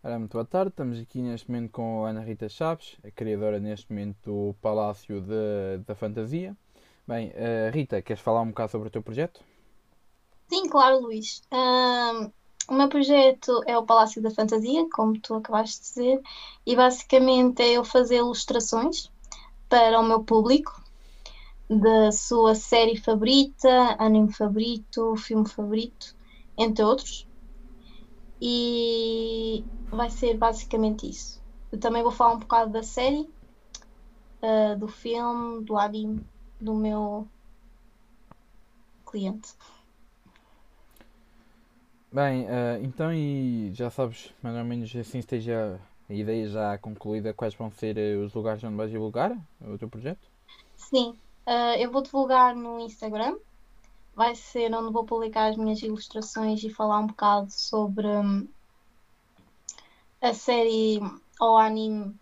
Ora, 0.00 0.16
muito 0.16 0.32
boa 0.32 0.44
tarde, 0.44 0.70
estamos 0.70 1.00
aqui 1.00 1.20
neste 1.20 1.50
momento 1.50 1.72
com 1.72 2.04
a 2.04 2.10
Ana 2.10 2.20
Rita 2.20 2.48
Chaves, 2.48 2.96
a 3.02 3.10
criadora 3.10 3.58
neste 3.58 3.90
momento 3.90 4.16
do 4.24 4.54
Palácio 4.60 5.20
de, 5.20 5.78
da 5.84 5.94
Fantasia. 5.96 6.56
Bem, 7.04 7.30
uh, 7.30 7.72
Rita, 7.72 8.00
queres 8.00 8.22
falar 8.22 8.42
um 8.42 8.50
bocado 8.50 8.70
sobre 8.70 8.86
o 8.86 8.90
teu 8.92 9.02
projeto? 9.02 9.40
Sim, 10.48 10.68
claro, 10.68 11.00
Luís. 11.00 11.42
Um, 11.52 12.30
o 12.72 12.74
meu 12.74 12.88
projeto 12.88 13.60
é 13.66 13.76
o 13.76 13.84
Palácio 13.84 14.22
da 14.22 14.30
Fantasia, 14.30 14.86
como 14.92 15.18
tu 15.18 15.34
acabaste 15.34 15.80
de 15.80 15.88
dizer, 15.88 16.22
e 16.64 16.76
basicamente 16.76 17.60
é 17.62 17.72
eu 17.72 17.84
fazer 17.84 18.18
ilustrações 18.18 19.10
para 19.68 19.98
o 19.98 20.04
meu 20.04 20.22
público 20.22 20.80
da 21.68 22.12
sua 22.12 22.54
série 22.54 22.96
favorita, 22.96 23.96
anime 23.98 24.32
favorito, 24.32 25.16
filme 25.16 25.48
favorito, 25.48 26.14
entre 26.56 26.84
outros. 26.84 27.27
E 28.40 29.64
vai 29.90 30.10
ser 30.10 30.36
basicamente 30.36 31.08
isso. 31.08 31.42
Eu 31.72 31.78
também 31.78 32.02
vou 32.02 32.12
falar 32.12 32.34
um 32.34 32.38
bocado 32.38 32.72
da 32.72 32.82
série, 32.82 33.28
uh, 34.42 34.78
do 34.78 34.88
filme, 34.88 35.64
do 35.64 35.76
anime, 35.76 36.24
do 36.60 36.74
meu 36.74 37.26
cliente. 39.06 39.54
Bem, 42.10 42.44
uh, 42.44 42.82
então 42.82 43.12
e 43.12 43.70
já 43.74 43.90
sabes, 43.90 44.32
mais 44.42 44.56
ou 44.56 44.64
menos 44.64 44.94
assim 44.96 45.18
esteja 45.18 45.78
a 46.08 46.14
ideia 46.14 46.48
já 46.48 46.78
concluída, 46.78 47.34
quais 47.34 47.54
vão 47.54 47.70
ser 47.70 47.98
eh, 47.98 48.16
os 48.16 48.32
lugares 48.32 48.64
onde 48.64 48.76
vais 48.76 48.90
divulgar 48.90 49.36
o 49.60 49.76
teu 49.76 49.90
projeto? 49.90 50.26
Sim, 50.74 51.10
uh, 51.46 51.76
eu 51.78 51.92
vou 51.92 52.02
divulgar 52.02 52.56
no 52.56 52.80
Instagram, 52.80 53.36
vai 54.18 54.34
ser 54.34 54.74
onde 54.74 54.92
vou 54.92 55.04
publicar 55.04 55.46
as 55.46 55.56
minhas 55.56 55.80
ilustrações 55.80 56.64
e 56.64 56.68
falar 56.68 56.98
um 56.98 57.06
bocado 57.06 57.52
sobre 57.52 58.04
um, 58.04 58.48
a 60.20 60.34
série 60.34 60.98
ou 61.38 61.56
anime 61.56 62.18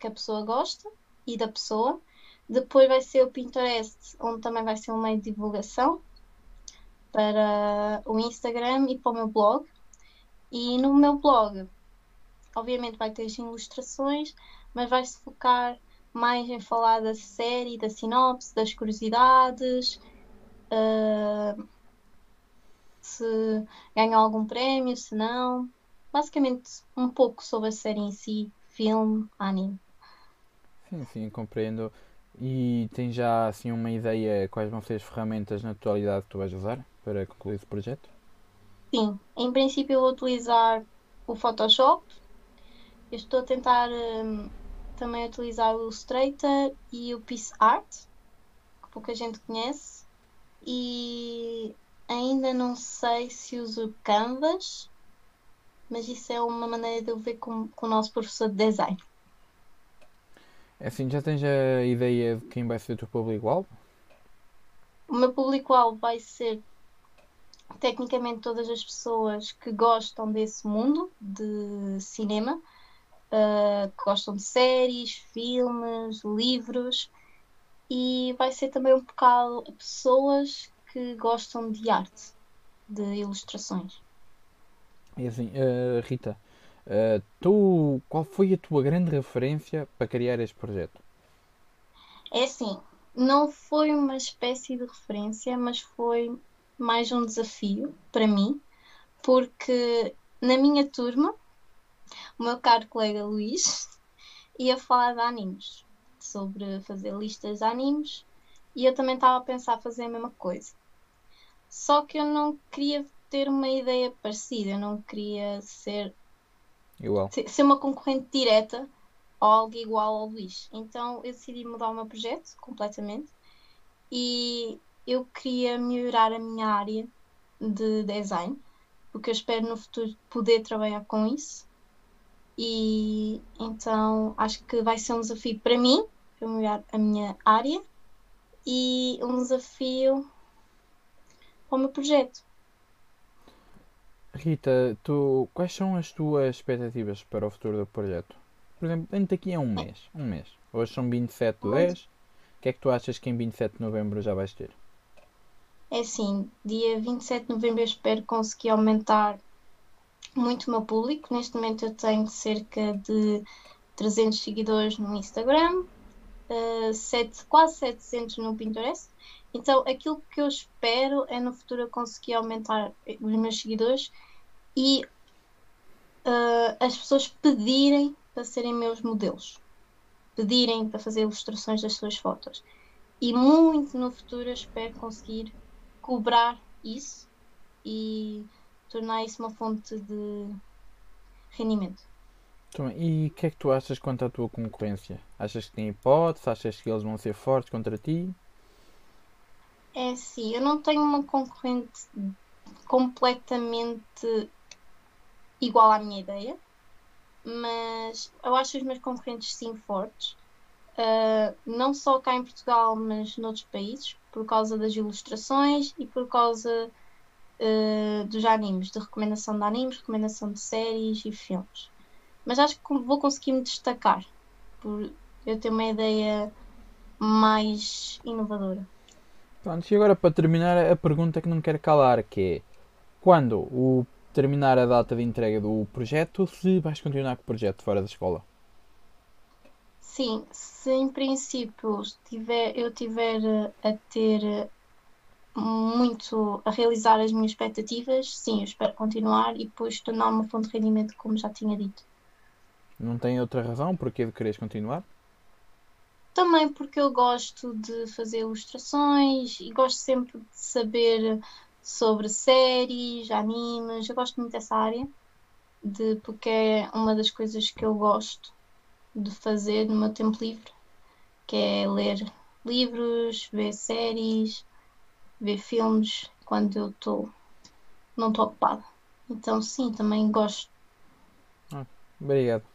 que 0.00 0.06
a 0.06 0.10
pessoa 0.10 0.42
gosta 0.46 0.90
e 1.26 1.36
da 1.36 1.46
pessoa. 1.46 2.00
Depois 2.48 2.88
vai 2.88 3.02
ser 3.02 3.22
o 3.22 3.30
Pinterest, 3.30 4.16
onde 4.18 4.40
também 4.40 4.64
vai 4.64 4.78
ser 4.78 4.92
um 4.92 5.02
meio 5.02 5.18
de 5.18 5.30
divulgação 5.30 6.00
para 7.12 8.02
o 8.06 8.18
Instagram 8.18 8.86
e 8.88 8.98
para 8.98 9.12
o 9.12 9.14
meu 9.14 9.28
blog. 9.28 9.66
E 10.50 10.78
no 10.78 10.94
meu 10.94 11.18
blog, 11.18 11.68
obviamente, 12.56 12.96
vai 12.96 13.10
ter 13.10 13.26
as 13.26 13.36
ilustrações, 13.36 14.34
mas 14.72 14.88
vai-se 14.88 15.18
focar 15.18 15.78
mais 16.14 16.48
em 16.48 16.60
falar 16.60 17.00
da 17.00 17.14
série, 17.14 17.76
da 17.76 17.90
sinopse, 17.90 18.54
das 18.54 18.72
curiosidades, 18.72 20.00
uh, 20.72 21.68
se 23.00 23.24
ganhou 23.96 24.20
algum 24.20 24.46
prémio, 24.46 24.96
se 24.96 25.14
não. 25.14 25.68
Basicamente, 26.12 26.70
um 26.96 27.08
pouco 27.10 27.42
sobre 27.44 27.68
a 27.68 27.72
série 27.72 28.00
em 28.00 28.12
si, 28.12 28.52
filme, 28.68 29.28
anime. 29.38 29.78
Sim, 30.88 31.04
sim, 31.12 31.30
compreendo. 31.30 31.92
E 32.40 32.88
tem 32.94 33.12
já 33.12 33.48
assim 33.48 33.70
uma 33.72 33.90
ideia 33.90 34.48
quais 34.48 34.70
vão 34.70 34.82
ser 34.82 34.94
as 34.94 35.02
ferramentas 35.02 35.62
na 35.62 35.70
atualidade 35.70 36.24
que 36.24 36.30
tu 36.30 36.38
vais 36.38 36.52
usar? 36.52 36.84
para 37.04 37.26
concluir 37.26 37.56
esse 37.56 37.66
projeto? 37.66 38.08
Sim, 38.94 39.18
em 39.36 39.52
princípio 39.52 39.94
eu 39.94 40.00
vou 40.00 40.10
utilizar 40.12 40.82
o 41.26 41.36
Photoshop. 41.36 42.06
Eu 43.10 43.16
estou 43.16 43.40
a 43.40 43.44
tentar 43.44 43.90
um, 43.90 44.50
também 44.96 45.26
utilizar 45.26 45.74
o 45.74 45.82
Illustrator 45.82 46.76
e 46.92 47.14
o 47.14 47.20
PixArt, 47.20 47.88
que 48.82 48.90
pouca 48.90 49.14
gente 49.14 49.40
conhece. 49.40 50.03
E 50.66 51.74
ainda 52.08 52.54
não 52.54 52.74
sei 52.74 53.30
se 53.30 53.58
uso 53.58 53.94
Canvas, 54.02 54.88
mas 55.90 56.08
isso 56.08 56.32
é 56.32 56.40
uma 56.40 56.66
maneira 56.66 57.02
de 57.02 57.10
eu 57.10 57.18
ver 57.18 57.34
com, 57.34 57.68
com 57.68 57.86
o 57.86 57.88
nosso 57.88 58.12
professor 58.12 58.48
de 58.48 58.56
design. 58.56 58.98
É 60.80 60.88
assim, 60.88 61.08
já 61.08 61.22
tens 61.22 61.42
a 61.42 61.84
ideia 61.84 62.36
de 62.36 62.46
quem 62.46 62.66
vai 62.66 62.78
ser 62.78 62.94
o 62.94 62.96
teu 62.96 63.08
público-alvo? 63.08 63.68
O 65.08 65.14
meu 65.14 65.32
público-alvo 65.32 65.98
vai 65.98 66.18
ser 66.18 66.62
tecnicamente 67.78 68.40
todas 68.40 68.68
as 68.68 68.82
pessoas 68.82 69.52
que 69.52 69.70
gostam 69.70 70.30
desse 70.30 70.66
mundo 70.66 71.10
de 71.20 72.00
cinema, 72.00 72.56
uh, 72.56 73.90
que 73.96 74.04
gostam 74.04 74.34
de 74.34 74.42
séries, 74.42 75.14
filmes, 75.32 76.22
livros, 76.24 77.10
e 77.90 78.34
vai 78.38 78.52
ser 78.52 78.68
também 78.68 78.94
um 78.94 79.00
bocado 79.00 79.64
pessoas 79.72 80.70
que 80.92 81.14
gostam 81.16 81.70
de 81.70 81.90
arte, 81.90 82.32
de 82.88 83.02
ilustrações. 83.02 84.00
E 85.16 85.26
assim, 85.26 85.48
uh, 85.48 86.00
Rita, 86.02 86.36
uh, 86.86 87.22
tu, 87.40 88.00
qual 88.08 88.24
foi 88.24 88.54
a 88.54 88.58
tua 88.58 88.82
grande 88.82 89.10
referência 89.10 89.88
para 89.98 90.08
criar 90.08 90.40
este 90.40 90.54
projeto? 90.54 91.00
É 92.32 92.44
assim, 92.44 92.78
não 93.14 93.50
foi 93.50 93.94
uma 93.94 94.16
espécie 94.16 94.76
de 94.76 94.84
referência, 94.84 95.56
mas 95.56 95.80
foi 95.80 96.36
mais 96.76 97.12
um 97.12 97.24
desafio 97.24 97.94
para 98.10 98.26
mim, 98.26 98.60
porque 99.22 100.14
na 100.40 100.58
minha 100.58 100.84
turma, 100.84 101.34
o 102.38 102.42
meu 102.42 102.58
caro 102.58 102.86
colega 102.88 103.24
Luís 103.24 103.88
ia 104.58 104.76
falar 104.76 105.14
de 105.14 105.20
animes, 105.20 105.84
sobre 106.34 106.80
fazer 106.80 107.14
listas 107.14 107.60
de 107.60 107.64
animes, 107.64 108.26
e 108.74 108.84
eu 108.84 108.92
também 108.92 109.14
estava 109.14 109.36
a 109.36 109.46
pensar 109.46 109.80
fazer 109.80 110.04
a 110.04 110.08
mesma 110.08 110.30
coisa. 110.30 110.72
Só 111.68 112.02
que 112.02 112.18
eu 112.18 112.24
não 112.24 112.58
queria 112.72 113.06
ter 113.30 113.48
uma 113.48 113.68
ideia 113.68 114.12
parecida, 114.20 114.70
eu 114.70 114.78
não 114.78 115.00
queria 115.02 115.60
ser 115.60 116.12
igual. 117.00 117.30
ser 117.30 117.62
uma 117.62 117.78
concorrente 117.78 118.26
direta 118.32 118.88
ou 119.40 119.48
algo 119.48 119.76
igual 119.76 120.14
ao 120.16 120.26
Luís. 120.26 120.68
Então 120.72 121.16
eu 121.16 121.32
decidi 121.32 121.64
mudar 121.64 121.90
o 121.90 121.94
meu 121.94 122.06
projeto 122.06 122.56
completamente 122.60 123.32
e 124.10 124.78
eu 125.06 125.24
queria 125.26 125.78
melhorar 125.78 126.32
a 126.32 126.38
minha 126.38 126.66
área 126.66 127.06
de 127.60 128.02
design, 128.04 128.58
porque 129.12 129.30
eu 129.30 129.32
espero 129.32 129.68
no 129.68 129.76
futuro 129.76 130.12
poder 130.30 130.62
trabalhar 130.62 131.04
com 131.04 131.26
isso. 131.26 131.66
E 132.56 133.40
então 133.58 134.34
acho 134.36 134.64
que 134.64 134.82
vai 134.82 134.96
ser 134.98 135.12
um 135.14 135.20
desafio 135.20 135.58
para 135.60 135.76
mim, 135.76 136.04
para 136.44 136.52
melhorar 136.52 136.84
a 136.92 136.98
minha 136.98 137.36
área, 137.44 137.80
e 138.66 139.18
um 139.22 139.38
desafio 139.38 140.28
para 141.68 141.76
o 141.76 141.78
meu 141.78 141.88
projeto. 141.88 142.42
Rita, 144.34 144.96
tu, 145.02 145.48
quais 145.54 145.72
são 145.72 145.96
as 145.96 146.12
tuas 146.12 146.56
expectativas 146.56 147.22
para 147.24 147.46
o 147.46 147.50
futuro 147.50 147.78
do 147.78 147.86
projeto? 147.86 148.36
Por 148.78 148.86
exemplo, 148.86 149.08
dentro 149.10 149.36
daqui 149.36 149.54
a 149.54 149.60
um 149.60 149.72
mês. 149.72 150.10
Um 150.14 150.24
mês. 150.24 150.46
Hoje 150.72 150.92
são 150.92 151.08
27 151.08 151.62
de 151.62 151.70
10. 151.70 152.00
O 152.00 152.08
que 152.60 152.68
é 152.68 152.72
que 152.72 152.80
tu 152.80 152.90
achas 152.90 153.18
que 153.18 153.30
em 153.30 153.36
27 153.36 153.76
de 153.76 153.82
novembro 153.82 154.20
já 154.20 154.34
vais 154.34 154.52
ter? 154.52 154.70
É 155.90 156.00
assim, 156.00 156.50
dia 156.64 156.98
27 157.00 157.46
de 157.46 157.52
novembro 157.52 157.80
eu 157.80 157.84
espero 157.84 158.22
conseguir 158.22 158.70
aumentar 158.70 159.38
muito 160.34 160.66
o 160.66 160.70
meu 160.72 160.82
público. 160.82 161.32
Neste 161.32 161.54
momento 161.54 161.84
eu 161.84 161.94
tenho 161.94 162.26
cerca 162.26 162.94
de 162.94 163.44
300 163.96 164.40
seguidores 164.40 164.98
no 164.98 165.14
Instagram, 165.14 165.84
eh, 166.48 166.92
7, 166.92 167.44
quase 167.46 167.76
700 167.76 168.38
no 168.38 168.54
Pinterest. 168.54 169.08
Então 169.52 169.84
aquilo 169.86 170.22
que 170.30 170.40
eu 170.40 170.48
espero 170.48 171.24
é 171.28 171.38
no 171.40 171.52
futuro 171.52 171.82
eu 171.82 171.88
conseguir 171.88 172.34
aumentar 172.34 172.92
os 173.20 173.32
meus 173.32 173.60
seguidores 173.60 174.10
e 174.76 175.04
uh, 176.24 176.76
as 176.80 176.96
pessoas 176.96 177.28
pedirem 177.28 178.16
para 178.34 178.44
serem 178.44 178.74
meus 178.74 179.00
modelos, 179.00 179.60
pedirem 180.34 180.88
para 180.88 180.98
fazer 180.98 181.22
ilustrações 181.22 181.80
das 181.80 181.94
suas 181.94 182.16
fotos. 182.16 182.64
E 183.20 183.32
muito 183.32 183.96
no 183.96 184.10
futuro 184.10 184.48
eu 184.48 184.54
espero 184.54 184.92
conseguir 184.94 185.54
cobrar 186.02 186.60
isso 186.82 187.28
e 187.84 188.44
tornar 188.90 189.24
isso 189.24 189.40
uma 189.40 189.50
fonte 189.50 189.96
de 189.96 190.48
rendimento. 191.50 192.02
E 192.96 193.28
o 193.28 193.34
que 193.34 193.46
é 193.46 193.50
que 193.50 193.56
tu 193.56 193.70
achas 193.70 193.98
quanto 193.98 194.24
à 194.24 194.30
tua 194.30 194.50
concorrência? 194.50 195.20
Achas 195.38 195.66
que 195.66 195.72
tem 195.72 195.88
hipótese? 195.88 196.50
Achas 196.50 196.80
que 196.80 196.90
eles 196.90 197.02
vão 197.02 197.16
ser 197.16 197.32
fortes 197.34 197.70
contra 197.70 197.96
ti? 197.96 198.34
É 199.94 200.14
sim, 200.16 200.54
eu 200.54 200.60
não 200.60 200.82
tenho 200.82 201.02
uma 201.02 201.24
concorrente 201.24 202.00
completamente 202.86 204.52
igual 205.60 205.90
à 205.92 205.98
minha 205.98 206.20
ideia, 206.20 206.58
mas 207.44 208.32
eu 208.44 208.54
acho 208.56 208.76
os 208.78 208.82
meus 208.84 208.98
concorrentes 209.00 209.56
sim 209.56 209.74
fortes 209.76 210.36
uh, 210.98 211.58
não 211.66 211.94
só 211.94 212.20
cá 212.20 212.34
em 212.34 212.44
Portugal, 212.44 212.96
mas 212.96 213.36
noutros 213.36 213.64
países, 213.66 214.16
por 214.32 214.46
causa 214.46 214.78
das 214.78 214.94
ilustrações 214.94 215.94
e 215.98 216.06
por 216.06 216.28
causa 216.28 216.92
uh, 217.60 218.28
dos 218.28 218.44
animes, 218.44 218.90
de 218.90 218.98
recomendação 218.98 219.58
de 219.58 219.64
animes, 219.64 219.98
recomendação 219.98 220.52
de 220.52 220.60
séries 220.60 221.24
e 221.24 221.32
filmes. 221.32 221.93
Mas 222.44 222.58
acho 222.58 222.76
que 222.76 222.98
vou 222.98 223.18
conseguir 223.18 223.52
me 223.52 223.62
destacar 223.62 224.24
por 224.80 225.10
eu 225.46 225.60
ter 225.60 225.70
uma 225.70 225.84
ideia 225.84 226.52
mais 227.18 228.20
inovadora. 228.24 228.86
Pronto, 229.62 229.90
e 229.90 229.96
agora 229.96 230.14
para 230.14 230.34
terminar 230.34 230.76
a 230.92 230.96
pergunta 230.96 231.40
que 231.40 231.48
não 231.48 231.60
quero 231.60 231.78
calar, 231.78 232.22
que 232.22 232.40
é 232.40 232.62
quando 233.20 233.60
o 233.60 234.06
terminar 234.34 234.78
a 234.78 234.86
data 234.86 235.16
de 235.16 235.22
entrega 235.22 235.60
do 235.60 235.86
projeto, 235.92 236.46
se 236.46 236.80
vais 236.80 237.00
continuar 237.00 237.36
com 237.36 237.42
o 237.42 237.46
projeto 237.46 237.82
fora 237.82 238.00
da 238.00 238.06
escola. 238.06 238.44
Sim, 240.00 240.46
se 240.52 240.92
em 240.92 241.08
princípio 241.08 242.00
tiver, 242.28 242.78
eu 242.78 242.92
tiver 242.92 243.40
a 243.82 243.92
ter 244.12 244.70
muito 245.56 246.62
a 246.64 246.70
realizar 246.70 247.20
as 247.20 247.32
minhas 247.32 247.52
expectativas, 247.52 248.36
sim, 248.36 248.58
eu 248.58 248.64
espero 248.64 248.94
continuar 248.94 249.56
e 249.56 249.66
depois 249.66 250.00
tornar 250.00 250.28
uma 250.28 250.48
fonte 250.48 250.68
de 250.68 250.74
rendimento, 250.76 251.14
como 251.16 251.36
já 251.36 251.48
tinha 251.50 251.76
dito. 251.76 252.04
Não 252.98 253.18
tem 253.18 253.40
outra 253.40 253.62
razão 253.62 253.96
porquê 253.96 254.26
de 254.26 254.32
quereres 254.32 254.58
continuar? 254.58 255.04
Também 256.34 256.72
porque 256.72 257.00
eu 257.00 257.12
gosto 257.12 257.74
de 257.74 258.06
fazer 258.08 258.40
ilustrações 258.40 259.60
e 259.60 259.70
gosto 259.70 259.98
sempre 259.98 260.38
de 260.40 260.46
saber 260.50 261.38
sobre 261.80 262.28
séries, 262.28 263.30
animes, 263.30 264.08
eu 264.08 264.14
gosto 264.16 264.40
muito 264.40 264.52
dessa 264.52 264.74
área, 264.74 265.06
de, 265.82 266.16
porque 266.16 266.48
é 266.48 266.90
uma 266.94 267.14
das 267.14 267.30
coisas 267.30 267.70
que 267.70 267.84
eu 267.84 267.94
gosto 267.94 268.52
de 269.14 269.30
fazer 269.30 269.86
no 269.86 269.96
meu 269.96 270.12
tempo 270.12 270.38
livre, 270.40 270.72
que 271.46 271.56
é 271.56 271.88
ler 271.88 272.18
livros, 272.64 273.48
ver 273.52 273.72
séries, 273.72 274.64
ver 275.40 275.58
filmes 275.58 276.30
quando 276.44 276.76
eu 276.78 276.88
estou 276.90 277.30
não 278.16 278.28
estou 278.28 278.46
ocupada. 278.46 278.84
Então 279.28 279.60
sim, 279.62 279.92
também 279.92 280.30
gosto. 280.30 280.70
Ah, 281.72 281.86
obrigado. 282.20 282.73